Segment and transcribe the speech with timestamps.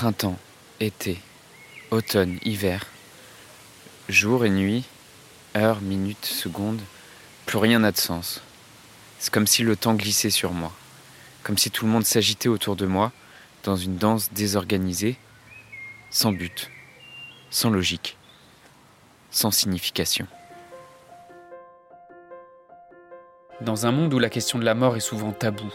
[0.00, 0.38] Printemps,
[0.80, 1.20] été,
[1.90, 2.86] automne, hiver,
[4.08, 4.86] jour et nuit,
[5.54, 6.80] heures, minutes, secondes,
[7.44, 8.40] plus rien n'a de sens.
[9.18, 10.72] C'est comme si le temps glissait sur moi,
[11.42, 13.12] comme si tout le monde s'agitait autour de moi
[13.62, 15.18] dans une danse désorganisée,
[16.10, 16.70] sans but,
[17.50, 18.16] sans logique,
[19.30, 20.26] sans signification.
[23.60, 25.74] Dans un monde où la question de la mort est souvent taboue,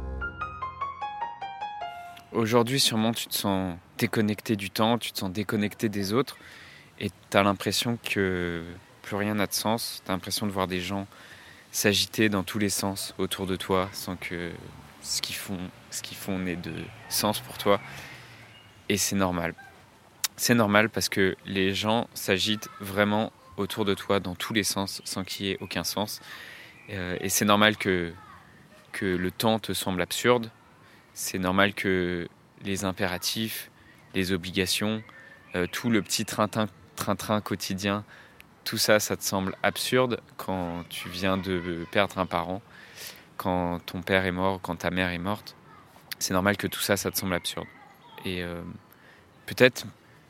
[2.31, 6.37] Aujourd'hui, sûrement, tu te sens déconnecté du temps, tu te sens déconnecté des autres,
[6.97, 8.63] et tu as l'impression que
[9.01, 10.01] plus rien n'a de sens.
[10.05, 11.07] Tu as l'impression de voir des gens
[11.71, 14.51] s'agiter dans tous les sens autour de toi sans que
[15.01, 15.59] ce qu'ils font,
[15.89, 16.73] ce qu'ils font n'ait de
[17.09, 17.81] sens pour toi.
[18.87, 19.53] Et c'est normal.
[20.37, 25.01] C'est normal parce que les gens s'agitent vraiment autour de toi dans tous les sens
[25.03, 26.21] sans qu'il y ait aucun sens.
[26.91, 28.13] Euh, et c'est normal que,
[28.93, 30.49] que le temps te semble absurde.
[31.13, 32.27] C'est normal que
[32.63, 33.69] les impératifs,
[34.13, 35.03] les obligations,
[35.55, 38.03] euh, tout le petit train-train quotidien,
[38.63, 42.61] tout ça, ça te semble absurde quand tu viens de perdre un parent,
[43.37, 45.55] quand ton père est mort, quand ta mère est morte.
[46.19, 47.65] C'est normal que tout ça, ça te semble absurde.
[48.25, 48.61] Et euh,
[49.47, 49.85] peut-être,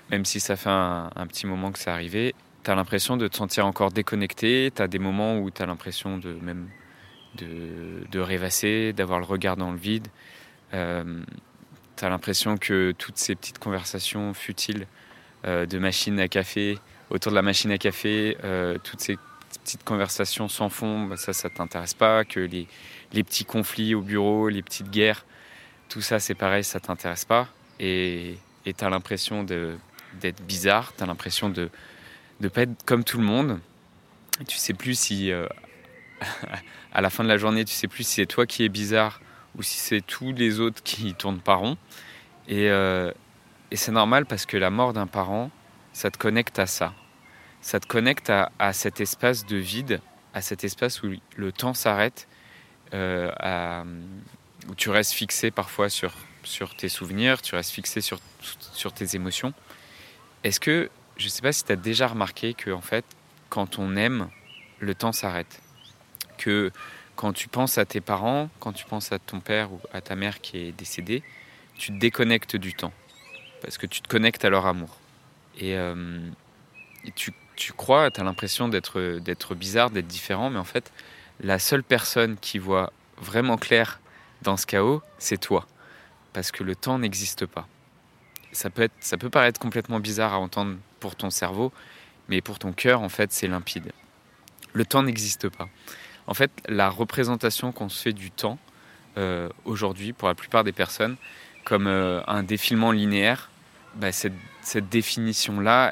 [0.10, 3.36] même si ça fait un, petit moment que c'est arrivé, tu as l'impression de te
[3.36, 6.70] sentir encore déconnecté, tu as des moments où tu as l'impression de même
[7.36, 10.08] de, rêvasser, d'avoir le regard dans le vide.
[10.74, 11.22] Euh,
[11.98, 14.88] tu as l'impression que toutes ces petites conversations futiles
[15.46, 16.78] euh, de machine à café,
[17.10, 19.18] autour de la machine à café, euh, toutes ces
[19.64, 22.68] petites conversations sans fond, bah, ça, ça t'intéresse pas, que les,
[23.14, 25.26] les, petits conflits au bureau, les petites guerres,
[25.90, 27.50] tout ça, c'est pareil, ça t'intéresse pas.
[27.80, 31.70] Et tu as l'impression d'être bizarre, tu as l'impression de
[32.40, 33.60] ne pas être comme tout le monde.
[34.48, 35.48] tu sais plus si, euh,
[36.94, 39.22] à la fin de la journée, tu sais plus si c'est toi qui es bizarre
[39.58, 41.78] ou si c'est tous les autres qui tournent pas rond.
[42.48, 43.12] Et, euh,
[43.72, 45.52] et c'est normal parce que la mort d'un parent,
[45.94, 46.94] ça te connecte à ça
[47.62, 50.02] ça te connecte à, cet espace de vide,
[50.34, 52.28] à cet espace où le temps s'arrête,
[52.94, 53.84] euh,
[54.68, 56.14] où tu restes fixé parfois sur,
[56.44, 58.20] sur tes souvenirs, tu restes fixé sur,
[58.74, 59.54] sur tes émotions.
[60.44, 63.06] Est-ce que, je ne sais pas si tu as déjà remarqué que, en fait,
[63.50, 64.30] quand on aime,
[64.80, 65.62] le temps s'arrête?
[66.40, 66.72] Que
[67.22, 70.16] quand tu penses à tes parents, quand tu penses à ton père ou à ta
[70.16, 71.22] mère qui est décédé,
[71.76, 72.94] tu te déconnectes du temps.
[73.62, 74.98] Parce que tu te connectes à leur amour.
[75.60, 76.20] Et, euh,
[77.14, 80.92] tu tu crois, tu as l'impression d'être, d'être bizarre, d'être différent, mais en fait,
[81.42, 84.00] la seule personne qui voit vraiment clair
[84.42, 85.68] dans ce chaos, c'est toi.
[86.34, 87.68] Parce que le temps n'existe pas.
[88.52, 91.72] Ça peut, être, ça peut paraître complètement bizarre à entendre pour ton cerveau,
[92.30, 93.92] mais pour ton cœur, en fait, c'est limpide.
[94.74, 95.70] Le temps n'existe pas.
[96.28, 98.58] En fait, la représentation qu'on se fait du temps,
[99.18, 101.18] euh, aujourd'hui, pour la plupart des personnes,
[101.66, 103.50] comme euh, un défilement linéaire,
[103.96, 104.34] bah, cette,
[104.90, 105.92] définition-là,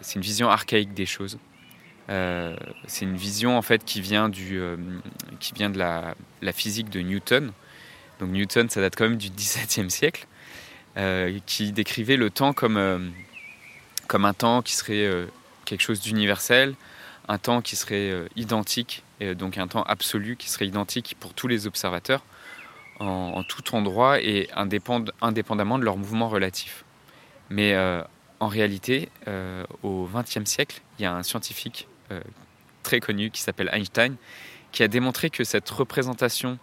[0.00, 1.38] c'est une vision archaïque des choses.
[2.08, 7.52] Euh, c'est une vision en fait qui vient, de la, physique de Newton.
[8.18, 10.26] Donc Newton, ça date quand même du XVIIe siècle,
[11.44, 15.06] qui décrivait le temps comme un temps qui serait
[15.66, 16.74] quelque chose d'universel,
[17.28, 21.48] un temps qui serait identique, et donc un temps absolu qui serait identique pour tous
[21.48, 22.22] les observateurs
[23.00, 26.84] en, tout endroit et indépendamment de leur mouvement relatif.
[27.50, 28.02] Mais euh,
[28.40, 32.20] en réalité, euh, au XXe siècle, il y a un scientifique euh,
[32.82, 34.16] très connu qui s'appelle Einstein
[34.72, 36.58] qui a démontré que cette représentation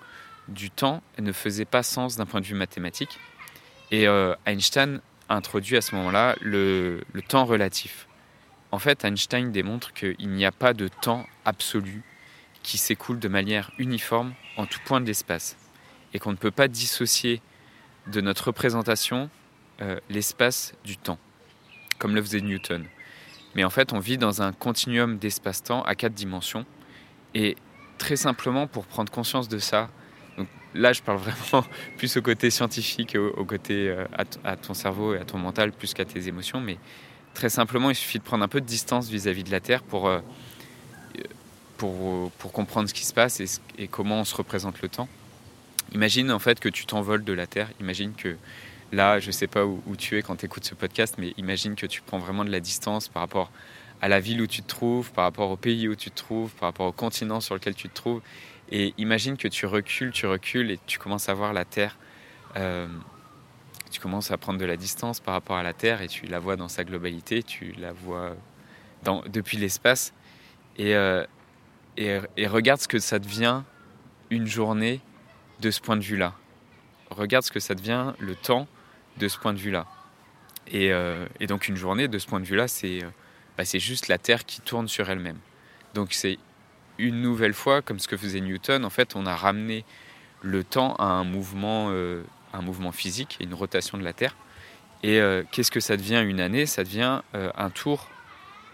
[0.47, 3.19] du temps ne faisait pas sens d'un point de vue mathématique.
[3.89, 4.05] Et
[4.45, 8.07] Einstein a introduit à ce moment-là le, temps relatif.
[8.71, 12.03] En fait, Einstein démontre qu'il n'y a pas de temps absolu
[12.65, 15.55] qui s'écoule de manière uniforme en tout point de l'espace
[16.13, 17.41] et qu'on ne peut pas dissocier
[18.07, 19.29] de notre représentation
[19.81, 21.19] euh, l'espace du temps,
[21.99, 22.85] comme le faisait Newton.
[23.53, 26.65] Mais en fait, on vit dans un continuum d'espace-temps à quatre dimensions.
[27.35, 27.55] Et
[27.99, 29.89] très simplement, pour prendre conscience de ça,
[30.37, 31.65] donc là, je parle vraiment
[31.97, 34.05] plus au côté scientifique, au, côté euh,
[34.43, 36.61] à, ton cerveau et à ton mental, plus qu'à tes émotions.
[36.61, 36.79] Mais
[37.35, 40.07] très simplement, il suffit de prendre un peu de distance vis-à-vis de la Terre pour,
[40.07, 40.21] euh,
[41.77, 43.39] pour, pour, comprendre ce qui se passe
[43.77, 45.07] et, comment on se représente le temps.
[45.93, 47.69] Imagine en fait que tu t'envoles de la Terre.
[47.79, 48.37] Imagine que
[48.91, 51.75] Là, je ne sais pas où, tu es quand tu écoutes ce podcast, mais imagine
[51.75, 53.51] que tu prends vraiment de la distance par rapport
[54.01, 56.51] à la ville où tu te trouves, par rapport au pays où tu te trouves,
[56.53, 58.21] par rapport au continent sur lequel tu te trouves.
[58.71, 61.97] Et imagine que tu recules, tu recules et tu commences à voir la Terre.
[62.57, 62.87] Euh,
[63.91, 66.39] tu commences à prendre de la distance par rapport à la Terre et tu la
[66.39, 68.35] vois dans sa globalité, tu la vois
[69.27, 70.13] depuis l'espace.
[70.77, 71.25] Et, euh,
[71.97, 73.61] et, regarde ce que ça devient
[74.29, 75.01] une journée
[75.59, 76.33] de ce point de vue-là.
[77.09, 78.67] Regarde ce que ça devient le temps
[79.17, 79.85] de ce point de vue-là.
[80.67, 83.01] Et, euh, donc une journée de ce point de vue-là, c'est
[83.57, 85.39] bah, juste la Terre qui tourne sur elle-même.
[85.93, 86.39] Donc c'est
[86.97, 89.85] une nouvelle fois, comme ce que faisait Newton, en fait, on a ramené
[90.41, 94.35] le temps à un mouvement, euh, un mouvement physique, une rotation de la Terre.
[95.03, 96.65] Et euh, qu'est-ce que ça devient une année?
[96.65, 98.09] Ça devient euh, un tour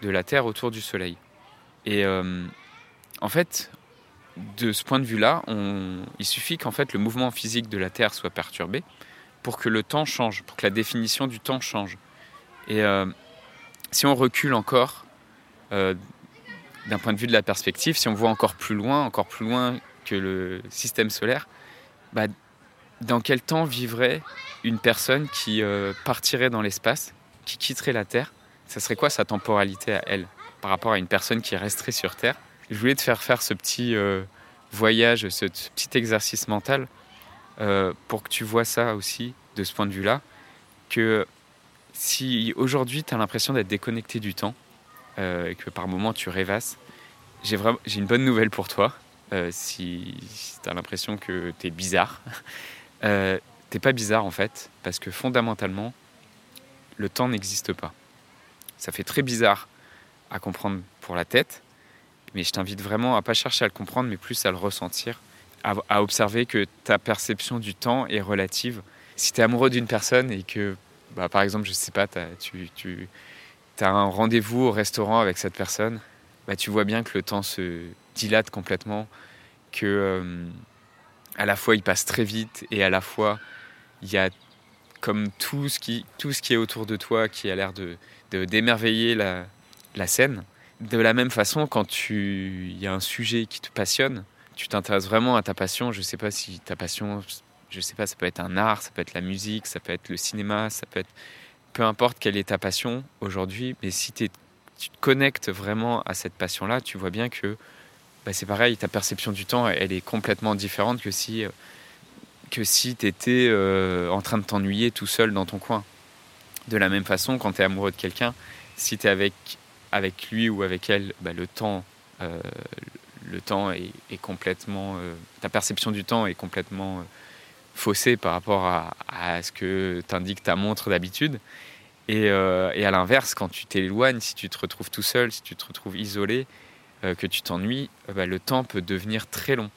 [0.02, 1.16] de la Terre autour du Soleil.
[1.84, 2.04] Et
[3.22, 3.70] en fait,
[4.58, 5.42] de ce point de vue-là,
[6.18, 8.82] il suffit qu'en fait le mouvement physique de la Terre soit perturbé
[9.42, 11.96] pour que le temps change, pour que la définition du temps change.
[12.68, 12.82] Et
[13.90, 15.06] si on recule encore
[15.70, 19.46] d'un point de vue de la perspective, si on voit encore plus loin, encore plus
[19.46, 21.46] loin que le système solaire,
[22.12, 22.26] bah,
[23.00, 24.20] dans quel temps vivrait
[24.64, 27.14] une personne qui euh, partirait dans l'espace,
[27.44, 28.32] qui quitterait la Terre?
[28.66, 30.26] Ça serait quoi sa temporalité à elle
[30.60, 32.36] par rapport à une personne qui resterait sur Terre?
[32.70, 34.22] Je voulais te faire faire ce petit euh,
[34.72, 36.88] voyage, ce petit exercice mental
[37.60, 40.22] euh, pour que tu vois ça aussi de ce point de vue-là,
[40.88, 41.26] que
[41.92, 44.54] si aujourd'hui tu as l'impression d'être déconnecté du temps,
[45.18, 46.78] euh, et que par moments tu rêvasses,
[47.44, 47.58] j'ai
[47.96, 48.94] une bonne nouvelle pour toi.
[49.32, 50.14] Euh, si,
[50.62, 52.22] tu as l'impression que tu es bizarre,
[53.02, 55.92] t'es pas bizarre en fait, parce que fondamentalement,
[56.96, 57.92] le temps n'existe pas.
[58.78, 59.68] Ça fait très bizarre
[60.30, 61.62] à comprendre pour la tête,
[62.34, 65.20] mais je t'invite vraiment à pas chercher à le comprendre, mais plus à le ressentir,
[65.64, 68.82] à, observer que ta perception du temps est relative.
[69.16, 70.76] Si tu es amoureux d'une personne et que,
[71.14, 72.08] bah, par exemple, je sais pas,
[72.38, 73.08] tu,
[73.80, 76.00] as un rendez-vous au restaurant avec cette personne,
[76.46, 77.82] bah, tu vois bien que le temps se
[78.14, 79.06] dilate complètement,
[79.70, 80.46] que euh,
[81.36, 83.38] à la fois il passe très vite et à la fois
[84.02, 84.28] il y a
[85.00, 87.96] comme tout ce qui, tout ce qui est autour de toi qui a l'air de,
[88.44, 90.44] d'émerveiller la, scène.
[90.82, 94.24] De la même façon, quand il y a un sujet qui te passionne,
[94.56, 95.92] tu t'intéresses vraiment à ta passion.
[95.92, 97.22] Je ne sais pas si ta passion,
[97.70, 99.92] je sais pas, ça peut être un art, ça peut être la musique, ça peut
[99.92, 101.08] être le cinéma, ça peut être
[101.72, 106.34] peu importe quelle est ta passion aujourd'hui, mais si tu te connectes vraiment à cette
[106.34, 107.56] passion-là, tu vois bien que
[108.26, 111.48] bah, c'est pareil, ta perception du temps, elle est complètement différente que si, euh,
[112.50, 115.84] que si tu étais euh, en train de t'ennuyer tout seul dans ton coin.
[116.68, 118.34] De la même façon, quand tu es amoureux de quelqu'un,
[118.76, 119.32] si tu es avec,
[119.92, 121.84] avec lui ou avec elle, bah, le temps,
[122.20, 122.40] euh,
[123.30, 124.96] le temps est, complètement.
[125.40, 127.04] ta perception du temps est complètement
[127.74, 131.38] faussé par rapport à, ce que t'indique ta montre d'habitude.
[132.08, 135.56] Et, euh, à l'inverse, quand tu t'éloignes, si tu te retrouves tout seul, si tu
[135.56, 136.46] te retrouves isolé,
[137.04, 139.70] euh, que tu t'ennuies, euh, bah, le temps peut devenir très long.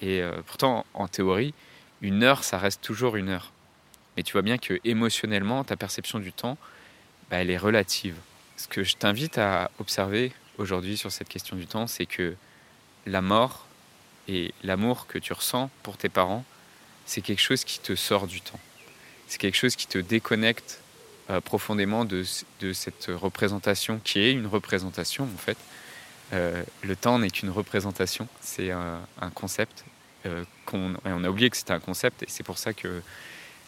[0.00, 1.54] Et pourtant, en théorie,
[2.00, 3.52] une heure, ça reste toujours une heure.
[4.16, 6.58] Mais tu vois bien que émotionnellement, ta perception du temps,
[7.30, 8.16] bah, elle est relative.
[8.62, 12.36] Ce que je t'invite à observer aujourd'hui sur cette question du temps, c'est que
[13.06, 13.66] la mort
[14.28, 16.44] et l'amour que tu ressens pour tes parents,
[17.04, 18.60] c'est quelque chose qui te sort du temps.
[19.26, 20.78] C'est quelque chose qui te déconnecte
[21.28, 25.58] euh, profondément de, cette représentation qui est une représentation en fait.
[26.32, 29.00] Euh, le temps n'est qu'une représentation, c'est un,
[29.34, 29.84] concept
[30.24, 33.02] euh, qu'on on a oublié que c'était un concept et c'est pour ça que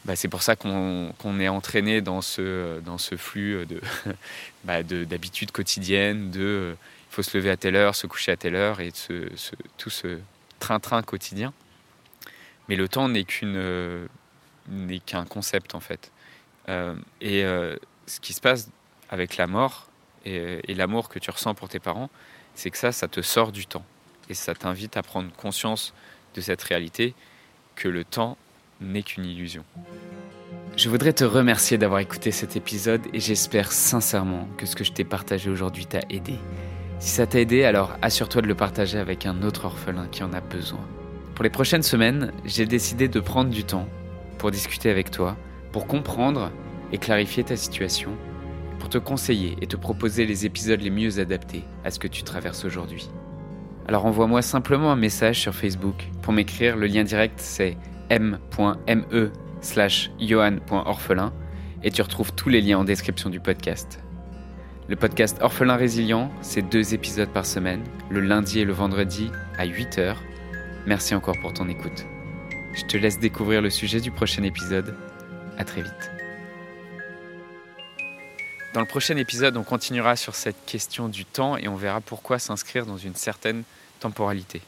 [0.05, 2.81] bah, c'est pour ça qu'on est entraîné dans ce,
[3.17, 3.81] flux de
[4.65, 6.77] bah, d'habitudes quotidiennes, de
[7.11, 8.91] il faut se lever à telle heure, se coucher à telle heure et
[9.79, 10.19] tout ce
[10.59, 11.53] train-train quotidien.
[12.69, 14.07] Mais le temps n'est euh,
[15.07, 16.11] qu'un concept en fait.
[16.69, 18.71] Euh, et euh, ce qui se passe
[19.11, 19.89] avec la mort
[20.25, 22.11] et, l'amour que tu ressens pour tes parents,
[22.55, 23.85] c'est que ça, ça te sort du temps.
[24.31, 25.93] Et ça t'invite à prendre conscience
[26.35, 27.15] de cette réalité
[27.77, 28.39] que le temps
[28.85, 29.65] n'est qu'une illusion.
[30.77, 34.93] Je voudrais te remercier d'avoir écouté cet épisode et j'espère sincèrement que ce que je
[34.93, 36.35] t'ai partagé aujourd'hui t'a aidé.
[36.99, 40.33] Si ça t'a aidé, alors assure-toi de le partager avec un autre orphelin qui en
[40.33, 40.85] a besoin.
[41.35, 43.89] Pour les prochaines semaines, j'ai décidé de prendre du temps
[44.39, 45.37] pour discuter avec toi,
[45.73, 46.51] pour comprendre
[46.93, 48.11] et clarifier ta situation,
[48.79, 52.23] pour te conseiller et te proposer les épisodes les mieux adaptés à ce que tu
[52.23, 53.09] traverses aujourd'hui.
[53.87, 56.09] Alors envoie-moi simplement un message sur Facebook.
[56.23, 57.77] Pour m'écrire, le lien direct c'est
[58.11, 59.31] m.me
[59.61, 61.33] slash johan.orphelin
[61.83, 64.01] et tu retrouves tous les liens en description du podcast.
[64.89, 69.67] Le podcast Orphelin Résilient, c'est deux épisodes par semaine, le lundi et le vendredi à
[69.67, 70.17] 8h
[70.87, 72.05] Merci encore pour ton écoute.
[72.75, 74.95] Je te laisse découvrir le sujet du prochain épisode.
[75.57, 76.11] À très vite.
[78.75, 82.39] Dans le prochain épisode, on continuera sur cette question du temps et on verra pourquoi
[82.39, 83.63] s'inscrire dans une certaine
[84.01, 84.61] temporalité.